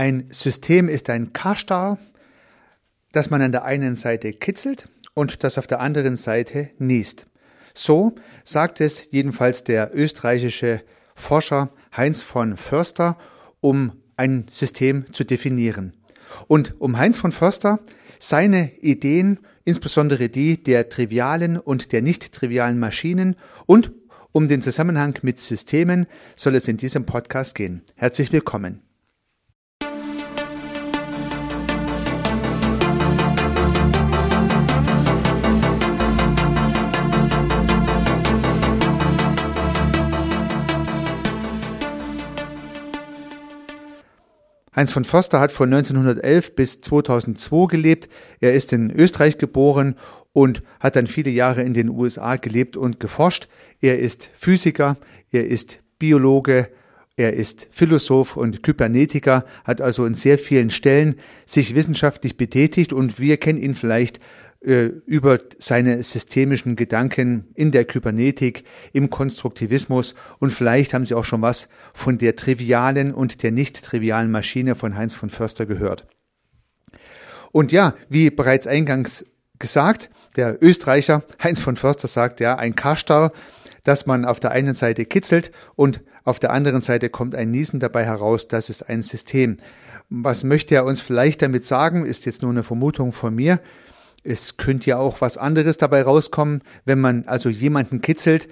Ein 0.00 0.28
System 0.30 0.88
ist 0.88 1.10
ein 1.10 1.34
Kastal, 1.34 1.98
das 3.12 3.28
man 3.28 3.42
an 3.42 3.52
der 3.52 3.66
einen 3.66 3.96
Seite 3.96 4.32
kitzelt 4.32 4.88
und 5.12 5.44
das 5.44 5.58
auf 5.58 5.66
der 5.66 5.80
anderen 5.80 6.16
Seite 6.16 6.70
niest. 6.78 7.26
So 7.74 8.14
sagt 8.42 8.80
es 8.80 9.10
jedenfalls 9.10 9.62
der 9.62 9.90
österreichische 9.94 10.80
Forscher 11.14 11.68
Heinz 11.94 12.22
von 12.22 12.56
Förster, 12.56 13.18
um 13.60 13.92
ein 14.16 14.46
System 14.48 15.04
zu 15.12 15.24
definieren. 15.24 15.92
Und 16.48 16.80
um 16.80 16.96
Heinz 16.96 17.18
von 17.18 17.30
Förster 17.30 17.78
seine 18.18 18.72
Ideen, 18.80 19.40
insbesondere 19.64 20.30
die 20.30 20.62
der 20.62 20.88
trivialen 20.88 21.58
und 21.58 21.92
der 21.92 22.00
nicht 22.00 22.32
trivialen 22.32 22.78
Maschinen 22.78 23.36
und 23.66 23.92
um 24.32 24.48
den 24.48 24.62
Zusammenhang 24.62 25.18
mit 25.20 25.38
Systemen 25.38 26.06
soll 26.36 26.54
es 26.54 26.68
in 26.68 26.78
diesem 26.78 27.04
Podcast 27.04 27.54
gehen. 27.54 27.82
Herzlich 27.96 28.32
willkommen. 28.32 28.80
Heinz 44.80 44.92
von 44.92 45.04
Förster 45.04 45.40
hat 45.40 45.52
von 45.52 45.70
1911 45.70 46.56
bis 46.56 46.80
2002 46.80 47.66
gelebt. 47.66 48.08
Er 48.40 48.54
ist 48.54 48.72
in 48.72 48.90
Österreich 48.90 49.36
geboren 49.36 49.94
und 50.32 50.62
hat 50.80 50.96
dann 50.96 51.06
viele 51.06 51.30
Jahre 51.30 51.60
in 51.60 51.74
den 51.74 51.90
USA 51.90 52.36
gelebt 52.36 52.78
und 52.78 52.98
geforscht. 52.98 53.48
Er 53.82 53.98
ist 53.98 54.30
Physiker, 54.32 54.96
er 55.32 55.46
ist 55.46 55.80
Biologe, 55.98 56.70
er 57.16 57.34
ist 57.34 57.68
Philosoph 57.70 58.38
und 58.38 58.62
Kybernetiker, 58.62 59.44
hat 59.64 59.82
also 59.82 60.06
in 60.06 60.14
sehr 60.14 60.38
vielen 60.38 60.70
Stellen 60.70 61.16
sich 61.44 61.74
wissenschaftlich 61.74 62.38
betätigt 62.38 62.94
und 62.94 63.20
wir 63.20 63.36
kennen 63.36 63.58
ihn 63.58 63.74
vielleicht 63.74 64.18
äh, 64.62 64.90
über 65.06 65.38
seine 65.58 66.02
systemischen 66.02 66.76
Gedanken 66.76 67.48
in 67.54 67.70
der 67.70 67.84
Kybernetik, 67.84 68.64
im 68.92 69.08
Konstruktivismus 69.08 70.14
und 70.38 70.50
vielleicht 70.50 70.92
haben 70.92 71.06
Sie 71.06 71.14
auch 71.14 71.24
schon 71.24 71.42
was 71.42 71.68
von 71.94 72.18
der 72.18 72.36
trivialen 72.36 73.14
und 73.14 73.42
der 73.42 73.52
nicht 73.52 73.82
trivialen 73.82 74.30
Maschine 74.30 74.74
von 74.74 74.96
Heinz 74.96 75.14
von 75.14 75.30
Förster 75.30 75.66
gehört. 75.66 76.06
Und 77.52 77.72
ja, 77.72 77.94
wie 78.08 78.30
bereits 78.30 78.66
eingangs 78.66 79.24
gesagt, 79.58 80.10
der 80.36 80.62
Österreicher 80.62 81.22
Heinz 81.42 81.60
von 81.60 81.76
Förster 81.76 82.08
sagt 82.08 82.40
ja, 82.40 82.56
ein 82.56 82.76
Kastal, 82.76 83.32
das 83.84 84.06
man 84.06 84.24
auf 84.24 84.40
der 84.40 84.52
einen 84.52 84.74
Seite 84.74 85.04
kitzelt 85.04 85.52
und 85.74 86.02
auf 86.24 86.38
der 86.38 86.52
anderen 86.52 86.82
Seite 86.82 87.08
kommt 87.08 87.34
ein 87.34 87.50
Niesen 87.50 87.80
dabei 87.80 88.04
heraus, 88.04 88.46
das 88.46 88.68
ist 88.68 88.88
ein 88.88 89.02
System. 89.02 89.56
Was 90.10 90.44
möchte 90.44 90.74
er 90.74 90.84
uns 90.84 91.00
vielleicht 91.00 91.40
damit 91.40 91.64
sagen, 91.64 92.04
ist 92.04 92.26
jetzt 92.26 92.42
nur 92.42 92.50
eine 92.50 92.62
Vermutung 92.62 93.12
von 93.12 93.34
mir. 93.34 93.60
Es 94.22 94.56
könnte 94.56 94.90
ja 94.90 94.98
auch 94.98 95.20
was 95.20 95.38
anderes 95.38 95.76
dabei 95.76 96.02
rauskommen, 96.02 96.62
wenn 96.84 97.00
man 97.00 97.24
also 97.26 97.48
jemanden 97.48 98.00
kitzelt, 98.00 98.48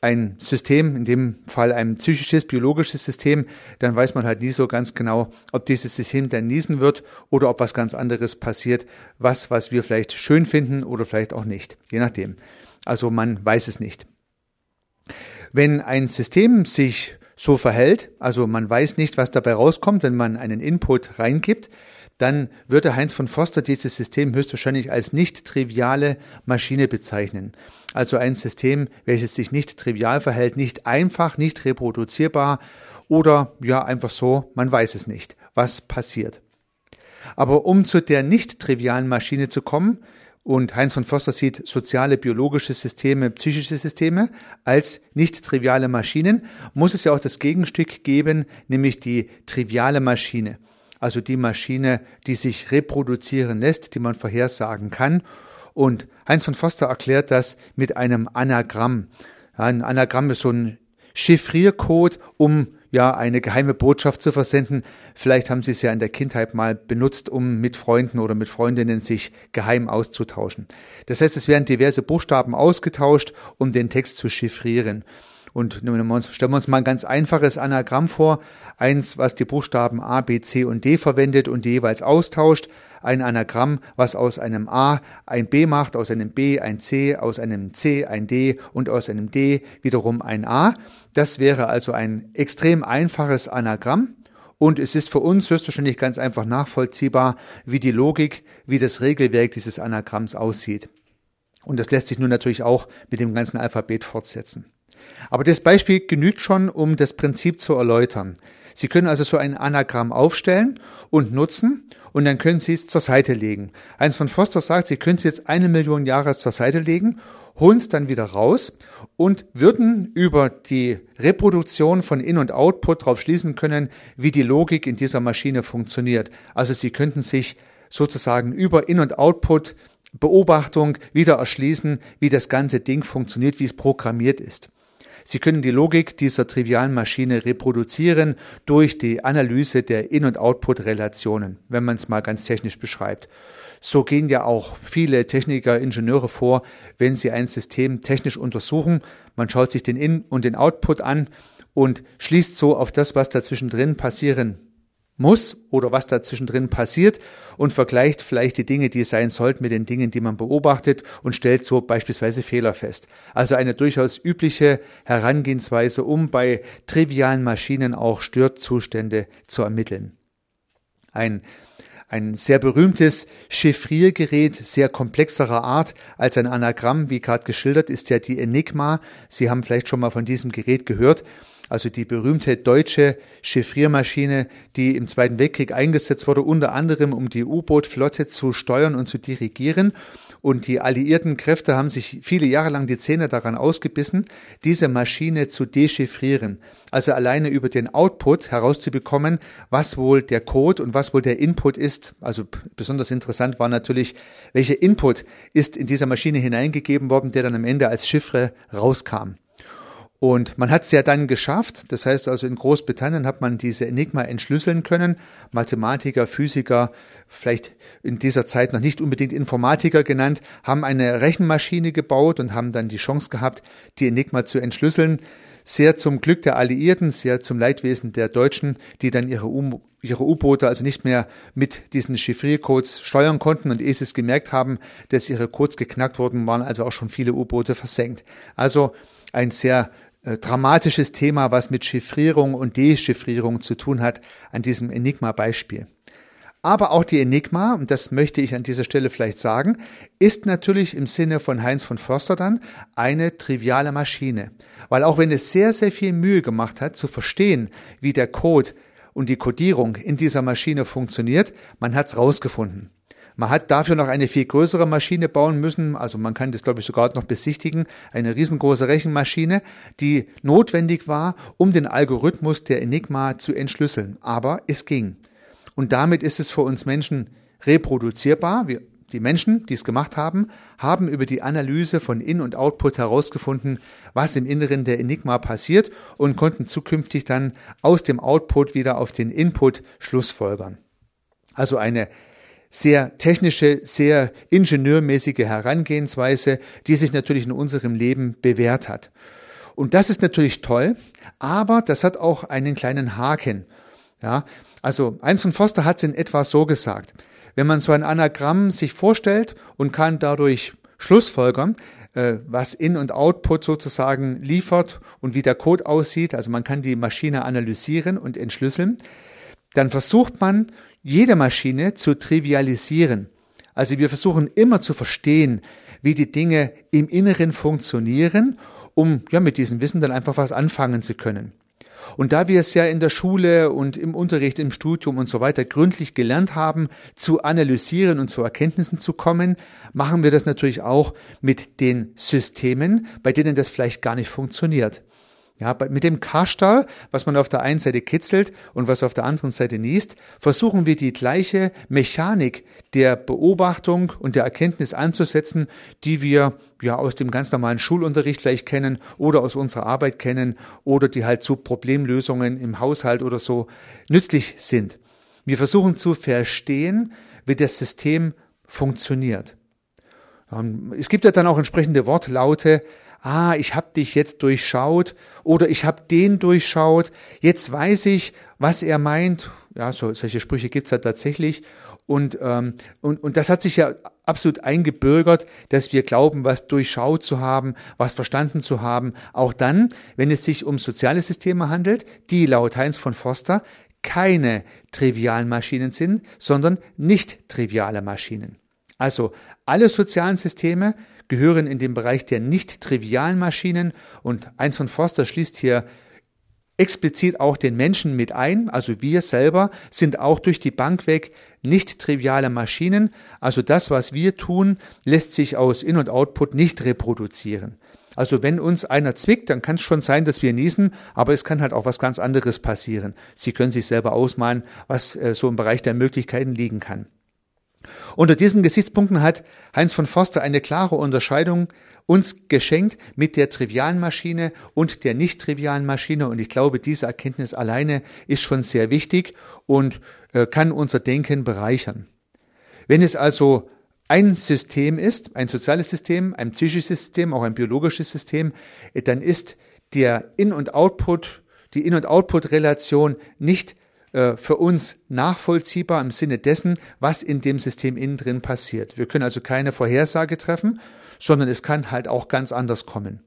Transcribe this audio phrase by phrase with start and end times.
[0.00, 3.46] ein System, in dem Fall ein psychisches, biologisches System,
[3.78, 7.48] dann weiß man halt nie so ganz genau, ob dieses System dann niesen wird oder
[7.48, 8.86] ob was ganz anderes passiert,
[9.18, 12.36] was, was wir vielleicht schön finden oder vielleicht auch nicht, je nachdem.
[12.84, 14.06] Also man weiß es nicht.
[15.52, 20.36] Wenn ein System sich so verhält, also man weiß nicht, was dabei rauskommt, wenn man
[20.36, 21.70] einen Input reingibt,
[22.18, 27.52] dann würde Heinz von Foster dieses System höchstwahrscheinlich als nicht triviale Maschine bezeichnen.
[27.92, 32.58] Also ein System, welches sich nicht trivial verhält, nicht einfach, nicht reproduzierbar
[33.08, 36.40] oder ja einfach so, man weiß es nicht, was passiert.
[37.36, 39.98] Aber um zu der nicht trivialen Maschine zu kommen,
[40.42, 44.30] und Heinz von Foster sieht soziale, biologische Systeme, psychische Systeme
[44.62, 50.60] als nicht triviale Maschinen, muss es ja auch das Gegenstück geben, nämlich die triviale Maschine
[51.00, 55.22] also die Maschine, die sich reproduzieren lässt, die man vorhersagen kann.
[55.74, 59.08] Und Heinz von Foster erklärt das mit einem Anagramm.
[59.54, 60.78] Ein Anagramm ist so ein
[61.14, 64.82] Chiffriercode, um ja eine geheime Botschaft zu versenden.
[65.14, 68.48] Vielleicht haben Sie es ja in der Kindheit mal benutzt, um mit Freunden oder mit
[68.48, 70.66] Freundinnen sich geheim auszutauschen.
[71.06, 75.04] Das heißt, es werden diverse Buchstaben ausgetauscht, um den Text zu chiffrieren.
[75.56, 78.40] Und stellen wir uns mal ein ganz einfaches Anagramm vor.
[78.76, 82.68] Eins, was die Buchstaben A, B, C und D verwendet und die jeweils austauscht.
[83.00, 87.38] Ein Anagramm, was aus einem A ein B macht, aus einem B ein C, aus
[87.38, 90.74] einem C ein D und aus einem D wiederum ein A.
[91.14, 94.14] Das wäre also ein extrem einfaches Anagramm.
[94.58, 99.52] Und es ist für uns höchstwahrscheinlich ganz einfach nachvollziehbar, wie die Logik, wie das Regelwerk
[99.52, 100.90] dieses Anagramms aussieht.
[101.64, 104.66] Und das lässt sich nun natürlich auch mit dem ganzen Alphabet fortsetzen.
[105.30, 108.36] Aber das Beispiel genügt schon, um das Prinzip zu erläutern.
[108.74, 110.78] Sie können also so ein Anagramm aufstellen
[111.10, 113.72] und nutzen und dann können Sie es zur Seite legen.
[113.98, 117.20] Eins von Foster sagt, Sie können es jetzt eine Million Jahre zur Seite legen,
[117.58, 118.76] holen es dann wieder raus
[119.16, 124.86] und würden über die Reproduktion von In- und Output darauf schließen können, wie die Logik
[124.86, 126.30] in dieser Maschine funktioniert.
[126.54, 127.56] Also Sie könnten sich
[127.88, 129.74] sozusagen über In- und Output
[130.12, 134.68] Beobachtung wieder erschließen, wie das ganze Ding funktioniert, wie es programmiert ist.
[135.28, 141.58] Sie können die Logik dieser trivialen Maschine reproduzieren durch die Analyse der In- und Output-Relationen,
[141.68, 143.28] wenn man es mal ganz technisch beschreibt.
[143.80, 146.62] So gehen ja auch viele Techniker, Ingenieure vor,
[146.96, 149.00] wenn sie ein System technisch untersuchen.
[149.34, 151.28] Man schaut sich den In- und den Output an
[151.74, 154.65] und schließt so auf das, was dazwischen drin passieren
[155.16, 157.18] muss oder was da zwischendrin passiert
[157.56, 161.34] und vergleicht vielleicht die Dinge, die sein sollten, mit den Dingen, die man beobachtet und
[161.34, 163.08] stellt so beispielsweise Fehler fest.
[163.34, 170.16] Also eine durchaus übliche Herangehensweise, um bei trivialen Maschinen auch Störzustände zu ermitteln.
[171.12, 171.42] Ein
[172.08, 178.18] ein sehr berühmtes Chiffriergerät sehr komplexerer Art als ein Anagramm, wie gerade geschildert, ist ja
[178.18, 179.00] die Enigma.
[179.28, 181.24] Sie haben vielleicht schon mal von diesem Gerät gehört
[181.68, 187.44] also die berühmte deutsche Chiffriermaschine, die im Zweiten Weltkrieg eingesetzt wurde, unter anderem um die
[187.44, 189.92] U-Boot-Flotte zu steuern und zu dirigieren.
[190.46, 194.26] Und die alliierten Kräfte haben sich viele Jahre lang die Zähne daran ausgebissen,
[194.62, 196.60] diese Maschine zu dechiffrieren.
[196.92, 199.40] Also alleine über den Output herauszubekommen,
[199.70, 202.14] was wohl der Code und was wohl der Input ist.
[202.20, 202.44] Also
[202.76, 204.14] besonders interessant war natürlich,
[204.52, 209.34] welcher Input ist in dieser Maschine hineingegeben worden, der dann am Ende als Chiffre rauskam.
[210.18, 211.84] Und man hat es ja dann geschafft.
[211.88, 215.16] Das heißt also, in Großbritannien hat man diese Enigma entschlüsseln können.
[215.52, 216.90] Mathematiker, Physiker,
[217.28, 217.72] vielleicht
[218.02, 222.88] in dieser Zeit noch nicht unbedingt Informatiker genannt, haben eine Rechenmaschine gebaut und haben dann
[222.88, 223.62] die Chance gehabt,
[223.98, 225.20] die Enigma zu entschlüsseln.
[225.64, 230.84] Sehr zum Glück der Alliierten, sehr zum Leidwesen der Deutschen, die dann ihre U-Boote also
[230.84, 234.78] nicht mehr mit diesen Chiffriercodes steuern konnten und ehe sie es gemerkt haben,
[235.08, 238.24] dass ihre Codes geknackt wurden, waren also auch schon viele U-Boote versenkt.
[238.54, 238.94] Also
[239.32, 239.90] ein sehr
[240.26, 244.20] äh, dramatisches Thema, was mit Chiffrierung und Dechiffrierung zu tun hat,
[244.50, 245.86] an diesem Enigma-Beispiel.
[246.62, 249.76] Aber auch die Enigma, und das möchte ich an dieser Stelle vielleicht sagen,
[250.18, 252.58] ist natürlich im Sinne von Heinz von Förster dann
[252.96, 254.50] eine triviale Maschine.
[254.88, 257.70] Weil auch wenn es sehr, sehr viel Mühe gemacht hat, zu verstehen,
[258.00, 258.70] wie der Code
[259.12, 262.90] und die Codierung in dieser Maschine funktioniert, man hat es rausgefunden.
[263.36, 266.80] Man hat dafür noch eine viel größere Maschine bauen müssen, also man kann das glaube
[266.80, 269.62] ich sogar noch besichtigen, eine riesengroße Rechenmaschine,
[270.00, 274.16] die notwendig war, um den Algorithmus der Enigma zu entschlüsseln.
[274.22, 275.16] Aber es ging.
[275.74, 277.28] Und damit ist es für uns Menschen
[277.66, 278.68] reproduzierbar.
[278.68, 278.80] Wir,
[279.12, 280.48] die Menschen, die es gemacht haben,
[280.78, 283.78] haben über die Analyse von In- und Output herausgefunden,
[284.14, 289.12] was im Inneren der Enigma passiert und konnten zukünftig dann aus dem Output wieder auf
[289.12, 290.78] den Input schlussfolgern.
[291.54, 292.08] Also eine
[292.76, 299.10] sehr technische, sehr ingenieurmäßige Herangehensweise, die sich natürlich in unserem Leben bewährt hat.
[299.74, 300.96] Und das ist natürlich toll,
[301.38, 303.64] aber das hat auch einen kleinen Haken.
[304.22, 304.44] Ja,
[304.82, 307.14] also eins von Foster hat es in etwa so gesagt.
[307.54, 311.76] Wenn man so ein Anagramm sich vorstellt und kann dadurch Schlussfolgern,
[312.12, 316.82] äh, was In- und Output sozusagen liefert und wie der Code aussieht, also man kann
[316.82, 318.98] die Maschine analysieren und entschlüsseln,
[319.72, 320.66] dann versucht man
[321.06, 323.28] jede Maschine zu trivialisieren.
[323.74, 325.60] Also wir versuchen immer zu verstehen,
[326.02, 328.58] wie die Dinge im Inneren funktionieren,
[328.94, 331.52] um ja mit diesem Wissen dann einfach was anfangen zu können.
[332.16, 335.40] Und da wir es ja in der Schule und im Unterricht, im Studium und so
[335.40, 339.54] weiter gründlich gelernt haben, zu analysieren und zu Erkenntnissen zu kommen,
[339.92, 345.02] machen wir das natürlich auch mit den Systemen, bei denen das vielleicht gar nicht funktioniert.
[345.58, 349.24] Ja, mit dem Kastal, was man auf der einen Seite kitzelt und was auf der
[349.24, 355.66] anderen Seite niest, versuchen wir die gleiche Mechanik der Beobachtung und der Erkenntnis anzusetzen,
[356.04, 360.58] die wir ja aus dem ganz normalen Schulunterricht vielleicht kennen oder aus unserer Arbeit kennen
[360.84, 363.66] oder die halt zu Problemlösungen im Haushalt oder so
[364.10, 364.98] nützlich sind.
[365.46, 367.14] Wir versuchen zu verstehen,
[367.46, 368.34] wie das System
[368.66, 369.56] funktioniert.
[370.52, 372.82] Ähm, es gibt ja dann auch entsprechende Wortlaute,
[373.20, 375.14] ah, ich habe dich jetzt durchschaut
[375.44, 379.50] oder ich habe den durchschaut, jetzt weiß ich, was er meint.
[379.74, 381.62] Ja, so, solche Sprüche gibt's ja tatsächlich.
[382.06, 387.24] Und, ähm, und, und das hat sich ja absolut eingebürgert, dass wir glauben, was durchschaut
[387.24, 392.06] zu haben, was verstanden zu haben, auch dann, wenn es sich um soziale Systeme handelt,
[392.30, 393.62] die laut Heinz von Forster
[394.02, 398.56] keine trivialen Maschinen sind, sondern nicht triviale Maschinen.
[398.98, 399.32] Also
[399.66, 400.94] alle sozialen Systeme
[401.28, 403.92] gehören in den Bereich der nicht trivialen Maschinen
[404.22, 405.84] und eins von Forster schließt hier
[406.76, 411.32] explizit auch den Menschen mit ein, also wir selber sind auch durch die Bank weg
[411.62, 413.10] nicht triviale Maschinen,
[413.40, 417.78] also das, was wir tun, lässt sich aus In- und Output nicht reproduzieren.
[418.14, 421.44] Also wenn uns einer zwickt, dann kann es schon sein, dass wir niesen, aber es
[421.44, 423.14] kann halt auch was ganz anderes passieren.
[423.34, 427.06] Sie können sich selber ausmalen, was äh, so im Bereich der Möglichkeiten liegen kann.
[428.16, 431.68] Unter diesen Gesichtspunkten hat Heinz von Forster eine klare Unterscheidung
[432.06, 436.28] uns geschenkt mit der trivialen Maschine und der nicht trivialen Maschine.
[436.28, 439.34] Und ich glaube, diese Erkenntnis alleine ist schon sehr wichtig
[439.66, 440.00] und
[440.32, 442.06] äh, kann unser Denken bereichern.
[442.86, 443.68] Wenn es also
[444.08, 448.52] ein System ist, ein soziales System, ein psychisches System, auch ein biologisches System,
[448.94, 449.56] äh, dann ist
[449.94, 451.42] der In- und Output,
[451.74, 453.74] die In- und Output-Relation nicht
[454.16, 458.96] äh, für uns nachvollziehbar im Sinne dessen, was in dem System innen drin passiert.
[458.96, 460.80] Wir können also keine Vorhersage treffen,
[461.18, 463.20] sondern es kann halt auch ganz anders kommen.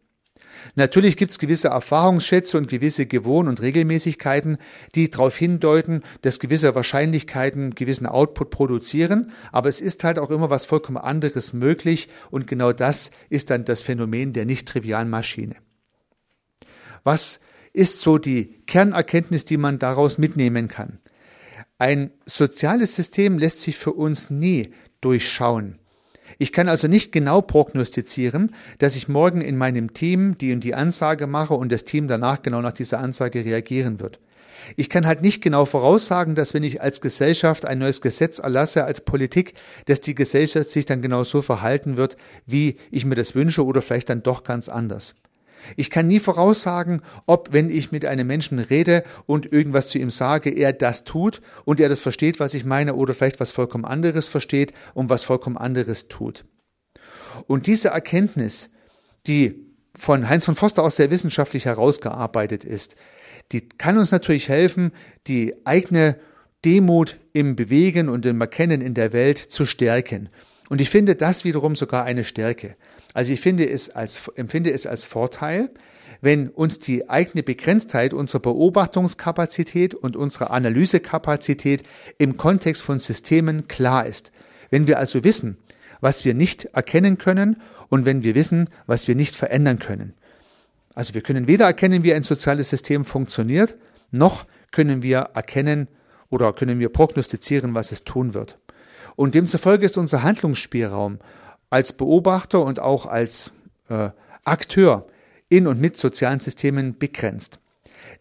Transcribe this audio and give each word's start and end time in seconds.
Natürlich 0.73 1.15
gibt 1.15 1.31
es 1.31 1.37
gewisse 1.37 1.67
Erfahrungsschätze 1.67 2.57
und 2.57 2.69
gewisse 2.69 3.05
Gewohn- 3.05 3.47
und 3.47 3.61
Regelmäßigkeiten, 3.61 4.57
die 4.95 5.11
darauf 5.11 5.37
hindeuten, 5.37 6.01
dass 6.23 6.39
gewisse 6.39 6.73
Wahrscheinlichkeiten 6.73 7.75
gewissen 7.75 8.07
Output 8.07 8.49
produzieren, 8.49 9.31
aber 9.51 9.69
es 9.69 9.81
ist 9.81 10.03
halt 10.03 10.17
auch 10.17 10.31
immer 10.31 10.49
was 10.49 10.65
vollkommen 10.65 10.97
anderes 10.97 11.53
möglich 11.53 12.09
und 12.31 12.47
genau 12.47 12.73
das 12.73 13.11
ist 13.29 13.51
dann 13.51 13.63
das 13.63 13.83
Phänomen 13.83 14.33
der 14.33 14.45
nicht 14.45 14.67
trivialen 14.67 15.09
Maschine. 15.09 15.55
Was 17.03 17.39
ist 17.73 18.01
so 18.01 18.17
die 18.17 18.61
Kernerkenntnis, 18.65 19.45
die 19.45 19.57
man 19.57 19.79
daraus 19.79 20.17
mitnehmen 20.17 20.67
kann. 20.67 20.99
Ein 21.77 22.11
soziales 22.25 22.95
System 22.95 23.37
lässt 23.37 23.61
sich 23.61 23.77
für 23.77 23.93
uns 23.93 24.29
nie 24.29 24.73
durchschauen. 25.01 25.79
Ich 26.37 26.51
kann 26.51 26.69
also 26.69 26.87
nicht 26.87 27.11
genau 27.11 27.41
prognostizieren, 27.41 28.53
dass 28.77 28.95
ich 28.95 29.07
morgen 29.07 29.41
in 29.41 29.57
meinem 29.57 29.93
Team 29.93 30.37
die 30.37 30.53
und 30.53 30.63
die 30.63 30.75
Ansage 30.75 31.27
mache 31.27 31.53
und 31.53 31.71
das 31.71 31.85
Team 31.85 32.07
danach 32.07 32.41
genau 32.41 32.61
nach 32.61 32.73
dieser 32.73 32.99
Ansage 32.99 33.43
reagieren 33.45 33.99
wird. 33.99 34.19
Ich 34.75 34.89
kann 34.89 35.07
halt 35.07 35.21
nicht 35.21 35.41
genau 35.41 35.65
voraussagen, 35.65 36.35
dass 36.35 36.53
wenn 36.53 36.63
ich 36.63 36.81
als 36.81 37.01
Gesellschaft 37.01 37.65
ein 37.65 37.79
neues 37.79 38.01
Gesetz 38.01 38.39
erlasse, 38.39 38.83
als 38.85 39.01
Politik, 39.01 39.53
dass 39.85 40.01
die 40.01 40.15
Gesellschaft 40.15 40.69
sich 40.69 40.85
dann 40.85 41.01
genau 41.01 41.23
so 41.23 41.41
verhalten 41.41 41.97
wird, 41.97 42.17
wie 42.45 42.77
ich 42.91 43.05
mir 43.05 43.15
das 43.15 43.35
wünsche 43.35 43.65
oder 43.65 43.81
vielleicht 43.81 44.09
dann 44.09 44.21
doch 44.23 44.43
ganz 44.43 44.69
anders. 44.69 45.15
Ich 45.75 45.89
kann 45.89 46.07
nie 46.07 46.19
voraussagen, 46.19 47.01
ob, 47.25 47.51
wenn 47.51 47.69
ich 47.69 47.91
mit 47.91 48.05
einem 48.05 48.27
Menschen 48.27 48.59
rede 48.59 49.03
und 49.25 49.51
irgendwas 49.51 49.89
zu 49.89 49.99
ihm 49.99 50.11
sage, 50.11 50.49
er 50.49 50.73
das 50.73 51.03
tut 51.03 51.41
und 51.65 51.79
er 51.79 51.89
das 51.89 52.01
versteht, 52.01 52.39
was 52.39 52.53
ich 52.53 52.65
meine, 52.65 52.95
oder 52.95 53.13
vielleicht 53.13 53.39
was 53.39 53.51
vollkommen 53.51 53.85
anderes 53.85 54.27
versteht 54.27 54.73
und 54.93 55.09
was 55.09 55.23
vollkommen 55.23 55.57
anderes 55.57 56.07
tut. 56.07 56.45
Und 57.47 57.67
diese 57.67 57.89
Erkenntnis, 57.89 58.69
die 59.27 59.65
von 59.95 60.29
Heinz 60.29 60.45
von 60.45 60.55
Foster 60.55 60.83
auch 60.83 60.91
sehr 60.91 61.11
wissenschaftlich 61.11 61.65
herausgearbeitet 61.65 62.63
ist, 62.63 62.95
die 63.51 63.67
kann 63.67 63.97
uns 63.97 64.11
natürlich 64.11 64.49
helfen, 64.49 64.91
die 65.27 65.55
eigene 65.65 66.17
Demut 66.65 67.17
im 67.33 67.55
Bewegen 67.55 68.09
und 68.09 68.25
im 68.25 68.41
Erkennen 68.41 68.81
in 68.81 68.93
der 68.93 69.13
Welt 69.13 69.37
zu 69.37 69.65
stärken. 69.65 70.29
Und 70.69 70.81
ich 70.81 70.89
finde 70.89 71.15
das 71.15 71.43
wiederum 71.43 71.75
sogar 71.75 72.03
eine 72.03 72.23
Stärke. 72.23 72.75
Also 73.13 73.33
ich 73.33 73.41
finde 73.41 73.67
es 73.67 73.89
als, 73.89 74.29
empfinde 74.35 74.71
es 74.71 74.85
als 74.85 75.05
Vorteil, 75.05 75.69
wenn 76.21 76.49
uns 76.49 76.79
die 76.79 77.09
eigene 77.09 77.43
Begrenztheit 77.43 78.13
unserer 78.13 78.41
Beobachtungskapazität 78.41 79.95
und 79.95 80.15
unserer 80.15 80.51
Analysekapazität 80.51 81.83
im 82.17 82.37
Kontext 82.37 82.83
von 82.83 82.99
Systemen 82.99 83.67
klar 83.67 84.05
ist. 84.05 84.31
Wenn 84.69 84.87
wir 84.87 84.99
also 84.99 85.23
wissen, 85.23 85.57
was 86.01 86.25
wir 86.25 86.33
nicht 86.33 86.65
erkennen 86.65 87.17
können 87.17 87.61
und 87.89 88.05
wenn 88.05 88.23
wir 88.23 88.35
wissen, 88.35 88.69
was 88.85 89.07
wir 89.07 89.15
nicht 89.15 89.35
verändern 89.35 89.79
können. 89.79 90.13
Also 90.93 91.13
wir 91.13 91.21
können 91.21 91.47
weder 91.47 91.65
erkennen, 91.65 92.03
wie 92.03 92.13
ein 92.13 92.23
soziales 92.23 92.69
System 92.69 93.05
funktioniert, 93.05 93.75
noch 94.11 94.45
können 94.71 95.01
wir 95.01 95.29
erkennen 95.33 95.87
oder 96.29 96.53
können 96.53 96.79
wir 96.79 96.89
prognostizieren, 96.89 97.73
was 97.73 97.91
es 97.91 98.03
tun 98.03 98.33
wird. 98.33 98.57
Und 99.15 99.35
demzufolge 99.35 99.85
ist 99.85 99.97
unser 99.97 100.23
Handlungsspielraum 100.23 101.19
als 101.69 101.93
Beobachter 101.93 102.63
und 102.63 102.79
auch 102.79 103.05
als 103.05 103.51
äh, 103.89 104.09
Akteur 104.43 105.07
in 105.49 105.67
und 105.67 105.79
mit 105.79 105.97
sozialen 105.97 106.39
Systemen 106.39 106.97
begrenzt. 106.97 107.59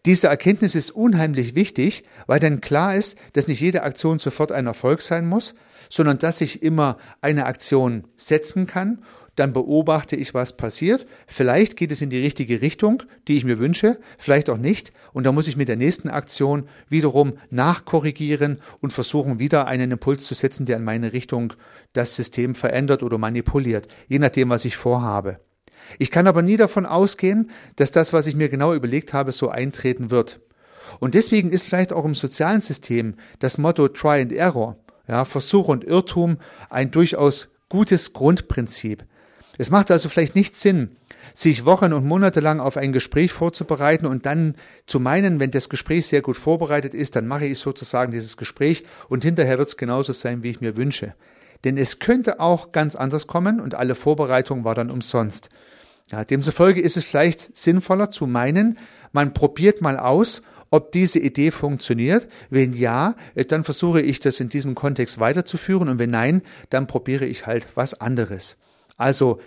Diese 0.05 0.27
Erkenntnis 0.27 0.75
ist 0.75 0.91
unheimlich 0.91 1.55
wichtig, 1.55 2.03
weil 2.25 2.39
dann 2.39 2.61
klar 2.61 2.95
ist, 2.95 3.17
dass 3.33 3.47
nicht 3.47 3.59
jede 3.59 3.83
Aktion 3.83 4.19
sofort 4.19 4.51
ein 4.51 4.65
Erfolg 4.65 5.01
sein 5.01 5.27
muss, 5.27 5.55
sondern 5.89 6.19
dass 6.19 6.41
ich 6.41 6.63
immer 6.63 6.97
eine 7.21 7.45
Aktion 7.45 8.05
setzen 8.15 8.67
kann 8.67 9.03
dann 9.35 9.53
beobachte 9.53 10.15
ich, 10.15 10.33
was 10.33 10.57
passiert. 10.57 11.05
Vielleicht 11.27 11.77
geht 11.77 11.91
es 11.91 12.01
in 12.01 12.09
die 12.09 12.19
richtige 12.19 12.61
Richtung, 12.61 13.03
die 13.27 13.37
ich 13.37 13.45
mir 13.45 13.59
wünsche, 13.59 13.99
vielleicht 14.17 14.49
auch 14.49 14.57
nicht. 14.57 14.91
Und 15.13 15.25
dann 15.25 15.35
muss 15.35 15.47
ich 15.47 15.57
mit 15.57 15.67
der 15.67 15.75
nächsten 15.75 16.09
Aktion 16.09 16.67
wiederum 16.87 17.33
nachkorrigieren 17.49 18.61
und 18.81 18.93
versuchen, 18.93 19.39
wieder 19.39 19.67
einen 19.67 19.91
Impuls 19.91 20.25
zu 20.25 20.33
setzen, 20.33 20.65
der 20.65 20.77
in 20.77 20.83
meine 20.83 21.13
Richtung 21.13 21.53
das 21.93 22.15
System 22.15 22.55
verändert 22.55 23.03
oder 23.03 23.17
manipuliert, 23.17 23.87
je 24.07 24.19
nachdem, 24.19 24.49
was 24.49 24.65
ich 24.65 24.77
vorhabe. 24.77 25.37
Ich 25.97 26.11
kann 26.11 26.27
aber 26.27 26.41
nie 26.41 26.57
davon 26.57 26.85
ausgehen, 26.85 27.49
dass 27.75 27.91
das, 27.91 28.13
was 28.13 28.27
ich 28.27 28.35
mir 28.35 28.49
genau 28.49 28.73
überlegt 28.73 29.13
habe, 29.13 29.31
so 29.31 29.49
eintreten 29.49 30.11
wird. 30.11 30.39
Und 30.99 31.13
deswegen 31.15 31.51
ist 31.51 31.65
vielleicht 31.65 31.93
auch 31.93 32.05
im 32.05 32.15
sozialen 32.15 32.61
System 32.61 33.15
das 33.39 33.57
Motto 33.57 33.87
Try 33.87 34.21
and 34.21 34.31
Error, 34.31 34.77
ja, 35.07 35.25
Versuch 35.25 35.67
und 35.67 35.83
Irrtum 35.83 36.37
ein 36.69 36.91
durchaus 36.91 37.49
gutes 37.69 38.13
Grundprinzip. 38.13 39.05
Es 39.59 39.71
macht 39.71 39.91
also 39.91 40.07
vielleicht 40.07 40.35
nicht 40.35 40.55
Sinn, 40.55 40.91
sich 41.33 41.65
Wochen 41.65 41.91
und 41.91 42.05
Monate 42.05 42.39
lang 42.39 42.61
auf 42.61 42.77
ein 42.77 42.93
Gespräch 42.93 43.33
vorzubereiten 43.33 44.05
und 44.05 44.25
dann 44.25 44.55
zu 44.85 45.01
meinen, 45.01 45.41
wenn 45.41 45.51
das 45.51 45.67
Gespräch 45.67 46.07
sehr 46.07 46.21
gut 46.21 46.37
vorbereitet 46.37 46.93
ist, 46.93 47.17
dann 47.17 47.27
mache 47.27 47.45
ich 47.45 47.59
sozusagen 47.59 48.13
dieses 48.13 48.37
Gespräch 48.37 48.85
und 49.09 49.21
hinterher 49.21 49.57
wird 49.57 49.67
es 49.67 49.75
genauso 49.75 50.13
sein, 50.13 50.43
wie 50.43 50.51
ich 50.51 50.61
mir 50.61 50.77
wünsche. 50.77 51.13
Denn 51.65 51.77
es 51.77 51.99
könnte 51.99 52.39
auch 52.39 52.71
ganz 52.71 52.95
anders 52.95 53.27
kommen 53.27 53.59
und 53.59 53.75
alle 53.75 53.95
Vorbereitung 53.95 54.63
war 54.63 54.75
dann 54.75 54.89
umsonst. 54.89 55.49
Ja, 56.09 56.23
demzufolge 56.23 56.79
ist 56.79 56.95
es 56.95 57.03
vielleicht 57.03 57.57
sinnvoller 57.57 58.09
zu 58.11 58.27
meinen, 58.27 58.77
man 59.11 59.33
probiert 59.33 59.81
mal 59.81 59.99
aus, 59.99 60.41
ob 60.69 60.93
diese 60.93 61.19
Idee 61.19 61.51
funktioniert. 61.51 62.29
Wenn 62.49 62.71
ja, 62.71 63.15
dann 63.49 63.65
versuche 63.65 63.99
ich 63.99 64.21
das 64.21 64.39
in 64.39 64.47
diesem 64.47 64.73
Kontext 64.73 65.19
weiterzuführen 65.19 65.89
und 65.89 65.99
wenn 65.99 66.11
nein, 66.11 66.43
dann 66.69 66.87
probiere 66.87 67.25
ich 67.25 67.45
halt 67.45 67.67
was 67.75 67.99
anderes. 67.99 68.55
Also 68.99 69.39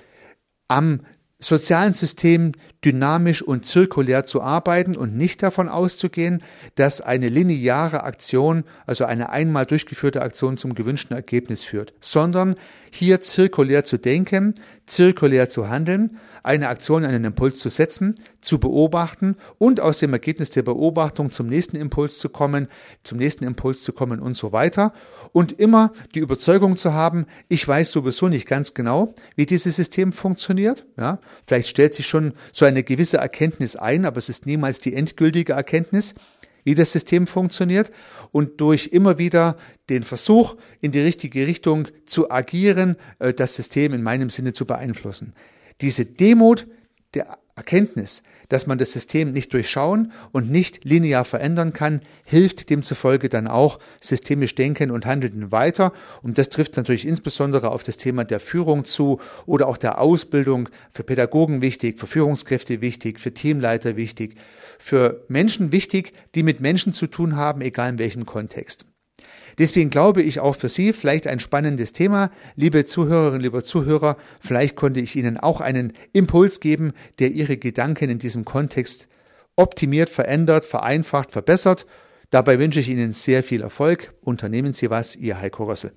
am 0.67 1.01
sozialen 1.39 1.93
System 1.93 2.53
dynamisch 2.85 3.43
und 3.43 3.67
zirkulär 3.67 4.25
zu 4.25 4.43
arbeiten 4.43 4.97
und 4.97 5.17
nicht 5.17 5.43
davon 5.43 5.69
auszugehen, 5.69 6.43
dass 6.77 7.01
eine 7.01 7.29
lineare 7.29 8.05
Aktion, 8.05 8.65
also 8.87 9.05
eine 9.05 9.31
einmal 9.31 9.67
durchgeführte 9.67 10.23
Aktion 10.23 10.57
zum 10.57 10.75
gewünschten 10.75 11.17
Ergebnis 11.17 11.65
führt, 11.65 11.93
sondern 12.01 12.57
hier 12.93 13.21
zirkulär 13.21 13.85
zu 13.85 13.99
denken, 13.99 14.55
zirkulär 14.87 15.49
zu 15.49 15.69
handeln 15.69 16.19
eine 16.43 16.69
Aktion, 16.69 17.05
einen 17.05 17.25
Impuls 17.25 17.59
zu 17.59 17.69
setzen, 17.69 18.15
zu 18.41 18.59
beobachten 18.59 19.37
und 19.59 19.81
aus 19.81 20.01
dem 20.01 20.13
Ergebnis 20.13 20.51
der 20.51 20.63
Beobachtung 20.63 21.31
zum 21.31 21.47
nächsten 21.47 21.77
Impuls 21.77 22.19
zu 22.19 22.29
kommen, 22.29 22.69
zum 23.05 23.19
nächsten 23.19 23.45
Impuls 23.45 23.83
zu 23.83 23.93
kommen 23.93 24.21
und 24.21 24.37
so 24.37 24.53
weiter. 24.53 24.93
Und 25.33 25.53
immer 25.53 25.93
die 26.15 26.21
Überzeugung 26.21 26.77
zu 26.77 26.93
haben, 26.93 27.27
ich 27.49 27.67
weiß 27.67 27.91
sowieso 27.93 28.29
nicht 28.29 28.47
ganz 28.47 28.75
genau, 28.75 29.15
wie 29.37 29.47
dieses 29.47 29.77
System 29.77 30.13
funktioniert. 30.13 30.85
Ja, 30.99 31.21
vielleicht 31.47 31.69
stellt 31.69 31.95
sich 31.95 32.07
schon 32.07 32.33
so 32.53 32.65
eine 32.65 32.83
gewisse 32.83 33.19
Erkenntnis 33.19 33.77
ein, 33.77 34.05
aber 34.05 34.19
es 34.19 34.29
ist 34.29 34.47
niemals 34.47 34.81
die 34.81 34.95
endgültige 34.95 35.53
Erkenntnis 35.53 36.15
wie 36.65 36.75
das 36.75 36.93
System 36.93 37.27
funktioniert 37.27 37.91
und 38.31 38.61
durch 38.61 38.89
immer 38.89 39.19
wieder 39.19 39.57
den 39.89 40.03
Versuch, 40.03 40.57
in 40.81 40.93
die 40.93 41.01
richtige 41.01 41.47
Richtung 41.47 41.89
zu 42.07 42.31
agieren, 42.31 42.97
äh, 43.19 43.33
das 43.33 43.55
System 43.55 43.93
in 43.93 44.03
meinem 44.03 44.31
Sinne 44.31 44.53
zu 44.53 44.65
beeinflussen. 44.65 45.35
Diese 45.81 46.05
Demut 46.05 46.67
der 47.15 47.39
Erkenntnis, 47.57 48.23
dass 48.53 48.67
man 48.67 48.77
das 48.77 48.93
System 48.93 49.33
nicht 49.33 49.55
durchschauen 49.55 50.13
und 50.31 50.51
nicht 50.51 50.85
linear 50.85 51.25
verändern 51.25 51.73
kann, 51.73 52.03
hilft 52.23 52.69
demzufolge 52.69 53.31
dann 53.31 53.49
auch 53.49 53.79
systemisch 53.99 54.55
denken 54.55 54.91
und 54.91 55.07
handeln 55.07 55.51
weiter. 55.51 55.95
Und 56.21 56.37
das 56.37 56.51
trifft 56.51 56.77
natürlich 56.77 57.07
insbesondere 57.07 57.71
auf 57.71 57.83
das 57.83 57.97
Thema 57.97 58.25
der 58.25 58.41
Führung 58.41 58.85
zu 58.85 59.21
oder 59.47 59.69
auch 59.69 59.79
der 59.79 59.99
Ausbildung 59.99 60.69
für 60.91 61.03
Pädagogen 61.03 61.63
wichtig, 61.63 61.99
für 61.99 62.07
Führungskräfte 62.07 62.83
wichtig, 62.83 63.21
für 63.21 63.33
Teamleiter 63.33 63.97
wichtig, 63.97 64.37
für 64.79 65.25
Menschen 65.29 65.73
wichtig, 65.73 66.13
die 66.35 66.43
mit 66.43 66.61
Menschen 66.61 66.93
zu 66.93 67.07
tun 67.07 67.37
haben, 67.37 67.63
egal 67.63 67.89
in 67.89 67.99
welchem 67.99 68.27
Kontext. 68.27 68.85
Deswegen 69.59 69.91
glaube 69.91 70.23
ich 70.23 70.41
auch 70.41 70.57
für 70.57 70.69
Sie 70.69 70.93
vielleicht 70.93 71.27
ein 71.27 71.41
spannendes 71.41 71.93
Thema. 71.93 72.31
Liebe 72.57 72.85
Zuhörerinnen, 72.85 73.43
lieber 73.43 73.65
Zuhörer, 73.65 74.17
vielleicht 74.41 74.77
konnte 74.77 75.01
ich 75.01 75.17
Ihnen 75.17 75.39
auch 75.39 75.61
einen 75.61 75.93
Impuls 76.13 76.61
geben, 76.61 76.93
der 77.19 77.31
Ihre 77.31 77.57
Gedanken 77.57 78.11
in 78.11 78.19
diesem 78.19 78.45
Kontext 78.45 79.09
optimiert, 79.57 80.09
verändert, 80.09 80.65
vereinfacht, 80.65 81.33
verbessert. 81.33 81.87
Dabei 82.31 82.59
wünsche 82.59 82.81
ich 82.81 82.89
Ihnen 82.89 83.13
sehr 83.13 83.43
viel 83.43 83.63
Erfolg. 83.63 84.15
Unternehmen 84.23 84.73
Sie 84.73 84.89
was, 84.91 85.17
Ihr 85.17 85.41
Heiko 85.41 85.65
Rössel. 85.65 85.93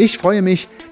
Ich 0.00 0.16
freue 0.16 0.42
mich, 0.42 0.68